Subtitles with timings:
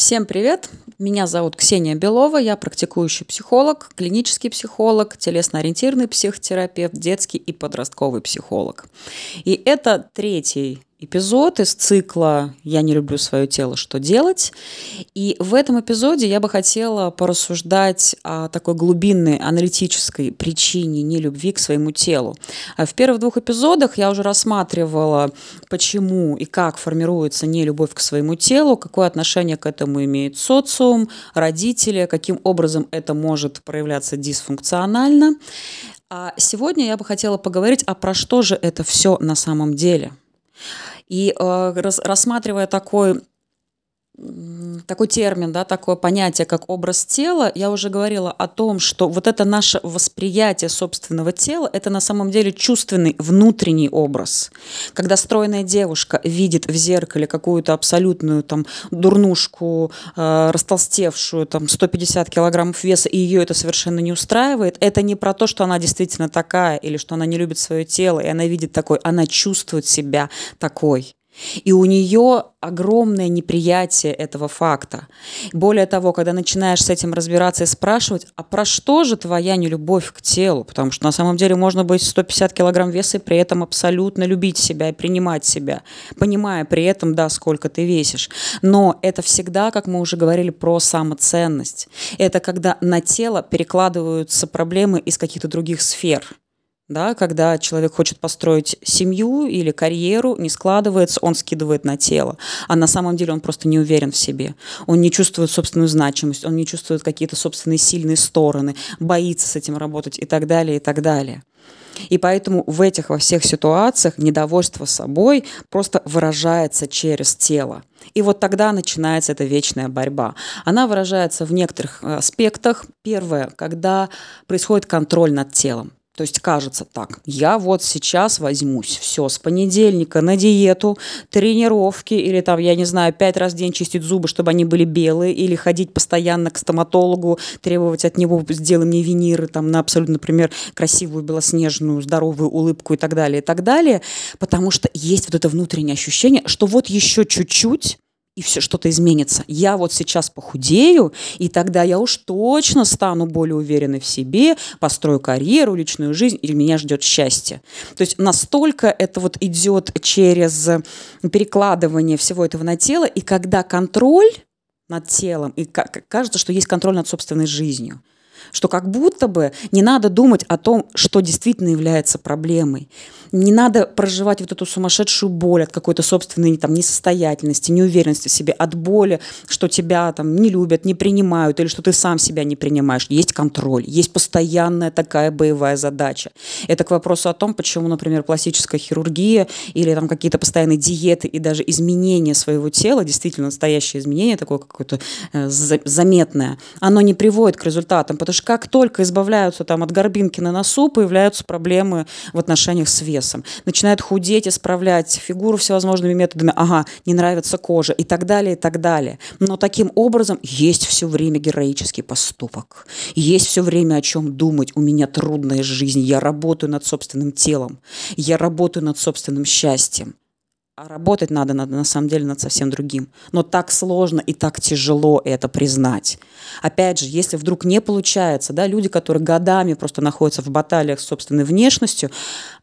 [0.00, 0.70] Всем привет!
[0.98, 8.86] Меня зовут Ксения Белова, я практикующий психолог, клинический психолог, телесно-ориентированный психотерапевт, детский и подростковый психолог.
[9.44, 13.74] И это третий эпизод из цикла «Я не люблю свое тело.
[13.74, 14.52] Что делать?».
[15.14, 21.58] И в этом эпизоде я бы хотела порассуждать о такой глубинной аналитической причине нелюбви к
[21.58, 22.36] своему телу.
[22.76, 25.32] А в первых двух эпизодах я уже рассматривала,
[25.70, 32.06] почему и как формируется нелюбовь к своему телу, какое отношение к этому имеет социум, родители,
[32.10, 35.36] каким образом это может проявляться дисфункционально.
[36.10, 40.12] А сегодня я бы хотела поговорить, а про что же это все на самом деле–
[41.10, 41.72] и э,
[42.04, 43.20] рассматривая такой
[44.86, 49.26] такой термин, да, такое понятие, как образ тела, я уже говорила о том, что вот
[49.26, 54.50] это наше восприятие собственного тела, это на самом деле чувственный внутренний образ.
[54.94, 62.82] Когда стройная девушка видит в зеркале какую-то абсолютную там дурнушку, э, растолстевшую, там 150 килограммов
[62.84, 66.76] веса, и ее это совершенно не устраивает, это не про то, что она действительно такая,
[66.76, 71.14] или что она не любит свое тело, и она видит такой, она чувствует себя такой.
[71.64, 75.06] И у нее огромное неприятие этого факта.
[75.52, 80.12] Более того, когда начинаешь с этим разбираться и спрашивать, а про что же твоя нелюбовь
[80.12, 80.64] к телу?
[80.64, 84.58] Потому что на самом деле можно быть 150 килограмм веса и при этом абсолютно любить
[84.58, 85.82] себя и принимать себя,
[86.18, 88.28] понимая при этом, да, сколько ты весишь.
[88.62, 91.88] Но это всегда, как мы уже говорили, про самоценность.
[92.18, 96.24] Это когда на тело перекладываются проблемы из каких-то других сфер
[96.90, 102.36] да, когда человек хочет построить семью или карьеру, не складывается, он скидывает на тело.
[102.66, 104.56] А на самом деле он просто не уверен в себе.
[104.86, 109.76] Он не чувствует собственную значимость, он не чувствует какие-то собственные сильные стороны, боится с этим
[109.76, 111.44] работать и так далее, и так далее.
[112.08, 117.84] И поэтому в этих во всех ситуациях недовольство собой просто выражается через тело.
[118.14, 120.34] И вот тогда начинается эта вечная борьба.
[120.64, 122.86] Она выражается в некоторых э, аспектах.
[123.02, 124.08] Первое, когда
[124.48, 125.92] происходит контроль над телом.
[126.20, 130.98] То есть кажется так, я вот сейчас возьмусь, все, с понедельника на диету,
[131.30, 134.84] тренировки или там, я не знаю, пять раз в день чистить зубы, чтобы они были
[134.84, 140.12] белые, или ходить постоянно к стоматологу, требовать от него, сделай мне виниры там на абсолютно,
[140.12, 144.02] например, красивую, белоснежную, здоровую улыбку и так далее, и так далее,
[144.38, 147.96] потому что есть вот это внутреннее ощущение, что вот еще чуть-чуть,
[148.40, 149.44] и все что-то изменится.
[149.48, 155.20] Я вот сейчас похудею, и тогда я уж точно стану более уверенной в себе, построю
[155.20, 157.60] карьеру, личную жизнь, и меня ждет счастье.
[157.96, 160.70] То есть настолько это вот идет через
[161.30, 164.30] перекладывание всего этого на тело, и когда контроль
[164.88, 168.00] над телом, и кажется, что есть контроль над собственной жизнью
[168.52, 172.88] что как будто бы не надо думать о том, что действительно является проблемой.
[173.32, 178.52] Не надо проживать вот эту сумасшедшую боль от какой-то собственной там, несостоятельности, неуверенности в себе,
[178.52, 182.56] от боли, что тебя там не любят, не принимают, или что ты сам себя не
[182.56, 183.06] принимаешь.
[183.08, 186.30] Есть контроль, есть постоянная такая боевая задача.
[186.66, 191.38] Это к вопросу о том, почему, например, пластическая хирургия или там какие-то постоянные диеты и
[191.38, 194.98] даже изменения своего тела, действительно настоящее изменение, такое какое-то
[195.32, 200.40] э, заметное, оно не приводит к результатам, потому что как только избавляются там от горбинки
[200.40, 206.84] на носу, появляются проблемы в отношениях с весом начинает худеть, исправлять фигуру всевозможными методами, ага,
[207.06, 209.18] не нравится кожа и так далее, и так далее.
[209.38, 214.72] Но таким образом есть все время героический поступок, есть все время о чем думать.
[214.74, 217.78] У меня трудная жизнь, я работаю над собственным телом,
[218.16, 220.14] я работаю над собственным счастьем.
[220.76, 223.10] А работать надо, надо на самом деле над совсем другим.
[223.32, 226.18] Но так сложно и так тяжело это признать.
[226.62, 231.04] Опять же, если вдруг не получается, да, люди, которые годами просто находятся в баталиях с
[231.06, 232.10] собственной внешностью,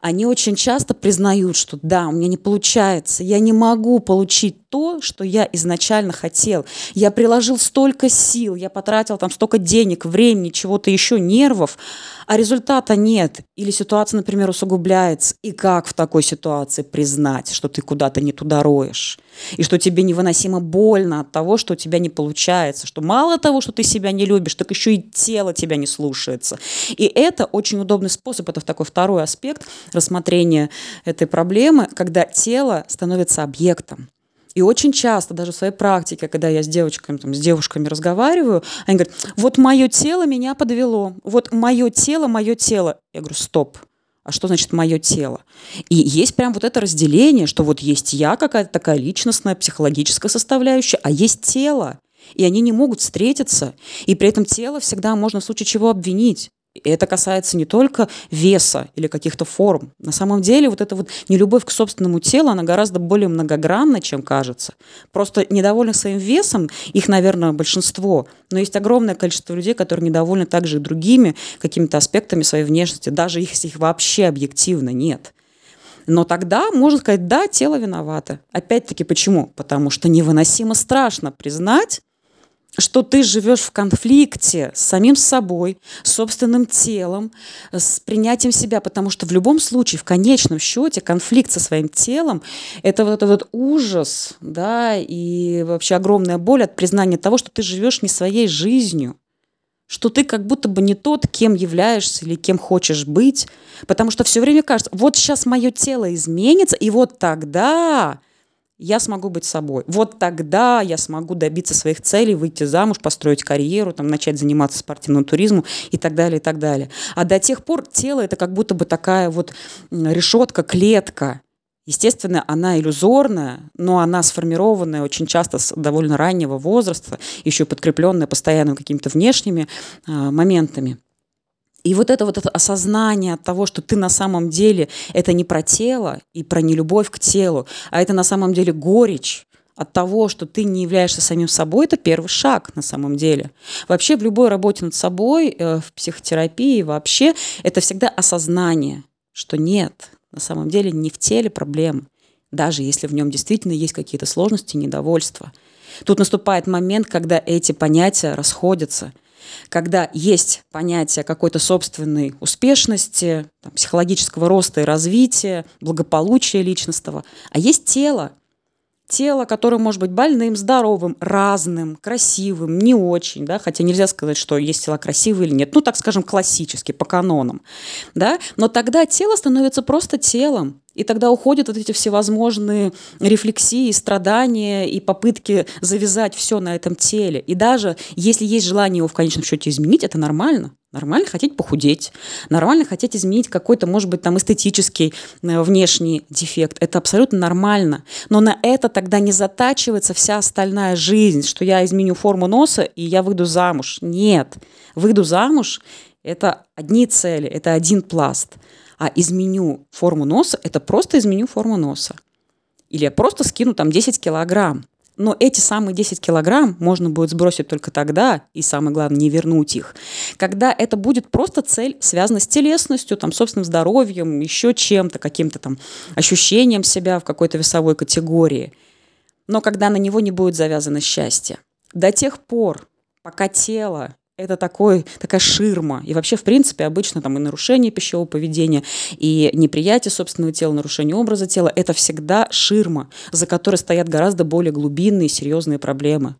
[0.00, 5.00] они очень часто признают, что да, у меня не получается, я не могу получить то,
[5.00, 6.66] что я изначально хотел.
[6.94, 11.78] Я приложил столько сил, я потратил там столько денег, времени, чего-то еще, нервов,
[12.26, 13.40] а результата нет.
[13.56, 15.34] Или ситуация, например, усугубляется.
[15.42, 19.18] И как в такой ситуации признать, что ты куда-то не туда роешь?
[19.56, 23.60] И что тебе невыносимо больно от того, что у тебя не получается, что мало того,
[23.60, 26.58] что ты себя не любишь, так еще и тело тебя не слушается.
[26.90, 30.70] И это очень удобный способ, это такой второй аспект рассмотрения
[31.04, 34.08] этой проблемы, когда тело становится объектом.
[34.54, 38.62] И очень часто, даже в своей практике, когда я с девочками, там, с девушками разговариваю,
[38.86, 42.98] они говорят, вот мое тело меня подвело, вот мое тело, мое тело.
[43.12, 43.78] Я говорю, стоп,
[44.24, 45.42] а что значит мое тело?
[45.88, 50.98] И есть прям вот это разделение, что вот есть я, какая-то такая личностная, психологическая составляющая,
[51.02, 51.98] а есть тело.
[52.34, 53.74] И они не могут встретиться.
[54.04, 56.50] И при этом тело всегда можно в случае чего обвинить.
[56.84, 59.92] И это касается не только веса или каких-то форм.
[59.98, 64.22] На самом деле вот эта вот нелюбовь к собственному телу, она гораздо более многогранна, чем
[64.22, 64.74] кажется.
[65.12, 70.76] Просто недовольны своим весом, их, наверное, большинство, но есть огромное количество людей, которые недовольны также
[70.76, 75.34] и другими какими-то аспектами своей внешности, даже если их вообще объективно нет.
[76.08, 78.40] Но тогда можно сказать, да, тело виновато.
[78.50, 79.52] Опять-таки, почему?
[79.54, 82.00] Потому что невыносимо страшно признать,
[82.78, 87.32] что ты живешь в конфликте с самим собой, с собственным телом,
[87.72, 92.42] с принятием себя, потому что в любом случае, в конечном счете, конфликт со своим телом–
[92.82, 97.62] это вот этот вот ужас, да, и вообще огромная боль от признания того, что ты
[97.62, 99.16] живешь не своей жизнью,
[99.88, 103.48] что ты как будто бы не тот, кем являешься или кем хочешь быть,
[103.88, 108.20] потому что все время кажется, вот сейчас мое тело изменится, и вот тогда
[108.78, 109.84] я смогу быть собой.
[109.86, 115.24] Вот тогда я смогу добиться своих целей, выйти замуж, построить карьеру, там, начать заниматься спортивным
[115.24, 116.88] туризмом и так далее, и так далее.
[117.16, 119.52] А до тех пор тело это как будто бы такая вот
[119.90, 121.40] решетка, клетка.
[121.86, 128.76] Естественно, она иллюзорная, но она сформированная очень часто с довольно раннего возраста, еще подкрепленная постоянно
[128.76, 129.66] какими-то внешними
[130.06, 130.98] э, моментами.
[131.88, 135.62] И вот это вот это осознание того, что ты на самом деле это не про
[135.62, 140.44] тело и про нелюбовь к телу, а это на самом деле горечь от того, что
[140.44, 143.52] ты не являешься самим собой, это первый шаг на самом деле.
[143.88, 147.32] Вообще в любой работе над собой, э, в психотерапии вообще,
[147.62, 152.02] это всегда осознание, что нет, на самом деле не в теле проблемы,
[152.52, 155.52] даже если в нем действительно есть какие-то сложности, недовольства.
[156.04, 159.14] Тут наступает момент, когда эти понятия расходятся–
[159.68, 167.84] когда есть понятие какой-то собственной успешности, там, психологического роста и развития, благополучия личностного, а есть
[167.84, 168.32] тело,
[169.08, 174.58] тело, которое может быть больным, здоровым, разным, красивым, не очень, да, хотя нельзя сказать, что
[174.58, 177.62] есть тела красивые или нет, ну, так скажем, классически, по канонам,
[178.14, 184.90] да, но тогда тело становится просто телом, и тогда уходят вот эти всевозможные рефлексии, страдания
[184.90, 187.38] и попытки завязать все на этом теле.
[187.38, 190.72] И даже если есть желание его в конечном счете изменить, это нормально.
[190.90, 192.12] Нормально хотеть похудеть,
[192.48, 195.12] нормально хотеть изменить какой-то, может быть, там эстетический
[195.42, 196.78] э, внешний дефект.
[196.80, 198.04] Это абсолютно нормально.
[198.30, 203.02] Но на это тогда не затачивается вся остальная жизнь, что я изменю форму носа и
[203.02, 203.98] я выйду замуж.
[204.00, 204.56] Нет.
[204.96, 205.80] Выйду замуж–
[206.24, 208.54] это одни цели, это один пласт–
[208.98, 212.16] а изменю форму носа, это просто изменю форму носа.
[212.90, 214.84] Или я просто скину там 10 килограмм.
[215.16, 219.74] Но эти самые 10 килограмм можно будет сбросить только тогда, и самое главное, не вернуть
[219.74, 219.96] их,
[220.36, 225.76] когда это будет просто цель, связана с телесностью, там, собственным здоровьем, еще чем-то, каким-то там
[226.14, 228.72] ощущением себя в какой-то весовой категории.
[229.48, 231.58] Но когда на него не будет завязано счастье.
[231.92, 232.86] До тех пор,
[233.24, 236.02] пока тело это такой, такая ширма.
[236.06, 238.84] И вообще, в принципе, обычно там и нарушение пищевого поведения,
[239.16, 244.72] и неприятие собственного тела, нарушение образа тела– это всегда ширма, за которой стоят гораздо более
[244.72, 246.36] глубинные, серьезные проблемы.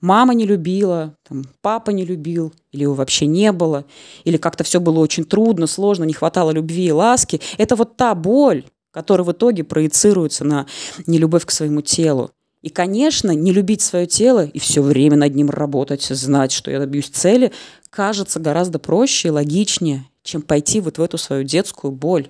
[0.00, 3.84] Мама не любила, там, папа не любил, или его вообще не было,
[4.24, 7.40] или как-то все было очень трудно, сложно, не хватало любви и ласки.
[7.56, 10.66] Это вот та боль, которая в итоге проецируется на
[11.06, 12.30] нелюбовь к своему телу.
[12.66, 16.80] И, конечно, не любить свое тело и все время над ним работать, знать, что я
[16.80, 17.52] добьюсь цели,
[17.90, 22.28] кажется гораздо проще и логичнее, чем пойти вот в эту свою детскую боль,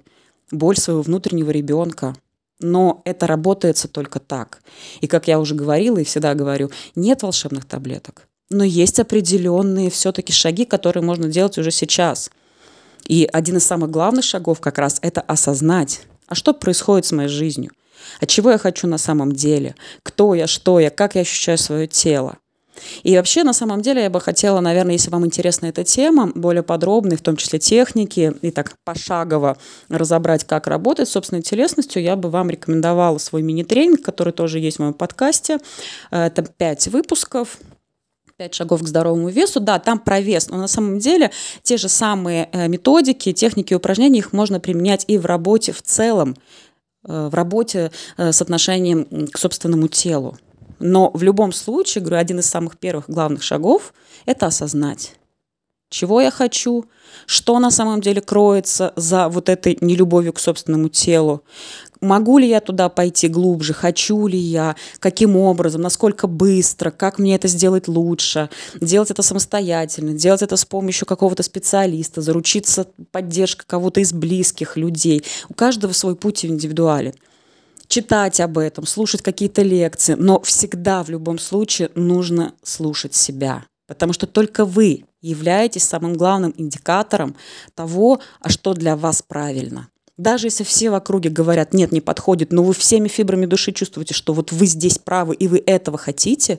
[0.53, 2.15] боль своего внутреннего ребенка.
[2.61, 4.61] Но это работается только так.
[5.01, 8.29] И, как я уже говорила и всегда говорю, нет волшебных таблеток.
[8.51, 12.31] Но есть определенные все-таки шаги, которые можно делать уже сейчас.
[13.07, 17.31] И один из самых главных шагов как раз это осознать, а что происходит с моей
[17.31, 17.71] жизнью–
[18.21, 21.87] а чего я хочу на самом деле, кто я, что я, как я ощущаю свое
[21.87, 22.39] тело.
[23.03, 26.63] И вообще, на самом деле, я бы хотела, наверное, если вам интересна эта тема, более
[26.63, 29.57] подробной, в том числе техники, и так пошагово
[29.89, 34.77] разобрать, как работать с собственной телесностью, я бы вам рекомендовала свой мини-тренинг, который тоже есть
[34.77, 35.59] в моем подкасте.
[36.11, 37.59] Это пять выпусков,
[38.37, 39.61] пять шагов к здоровому весу.
[39.61, 41.31] Да, там про вес, но на самом деле
[41.63, 46.37] те же самые э, методики, техники упражнений, их можно применять и в работе в целом.
[47.09, 50.37] Э, в работе э, с отношением к собственному телу.
[50.79, 53.95] Но в любом случае, говорю, один из самых первых главных шагов–
[54.27, 55.15] это осознать,
[55.89, 56.87] чего я хочу,
[57.27, 61.43] что на самом деле кроется за вот этой нелюбовью к собственному телу,
[62.01, 67.35] могу ли я туда пойти глубже, хочу ли я, каким образом, насколько быстро, как мне
[67.35, 68.51] это сделать лучше,
[68.81, 75.25] делать это самостоятельно, делать это с помощью какого-то специалиста, заручиться поддержкой кого-то из близких людей.
[75.49, 77.15] У каждого свой путь индивидуален.
[77.89, 84.13] Читать об этом, слушать какие-то лекции, но всегда в любом случае нужно слушать себя, потому
[84.13, 87.37] что только вы являетесь самым главным индикатором
[87.75, 89.89] того, а что для вас правильно.
[90.17, 94.15] Даже если все в округе говорят, нет, не подходит, но вы всеми фибрами души чувствуете,
[94.15, 96.59] что вот вы здесь правы и вы этого хотите,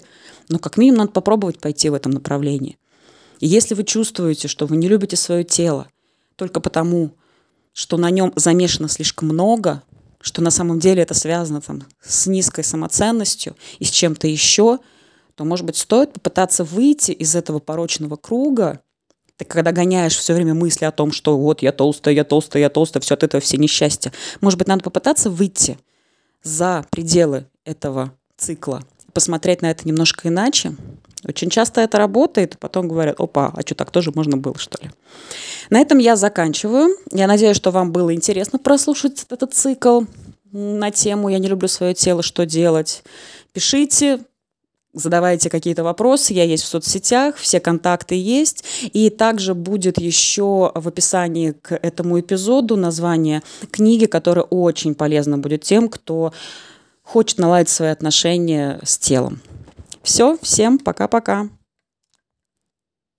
[0.49, 2.77] ну, как минимум, надо попробовать пойти в этом направлении.
[3.39, 5.87] И если вы чувствуете, что вы не любите свое тело
[6.35, 7.11] только потому,
[7.73, 9.81] что на нем замешано слишком много,
[10.21, 14.79] что на самом деле это связано там, с низкой самоценностью и с чем-то еще,
[15.37, 18.81] то, может быть, стоит попытаться выйти из этого порочного круга
[19.37, 22.69] ты когда гоняешь все время мысли о том, что вот я толстая, я толстая, я
[22.69, 25.77] толстая, все от этого все несчастья, может быть, надо попытаться выйти
[26.41, 28.81] за пределы этого цикла,
[29.13, 30.75] посмотреть на это немножко иначе.
[31.23, 34.89] Очень часто это работает, потом говорят, опа, а что, так тоже можно было, что ли?
[35.69, 36.95] На этом я заканчиваю.
[37.11, 40.01] Я надеюсь, что вам было интересно прослушать этот цикл
[40.51, 43.03] на тему «Я не люблю свое тело, что делать?».
[43.51, 44.19] Пишите,
[44.97, 48.63] задавайте какие-то вопросы, я есть в соцсетях, все контакты есть.
[48.93, 55.63] И также будет еще в описании к этому эпизоду название книги, которая очень полезна будет
[55.63, 56.33] тем, кто
[57.03, 59.39] хочет наладить свои отношения с телом.
[60.03, 61.49] Все, всем пока-пока.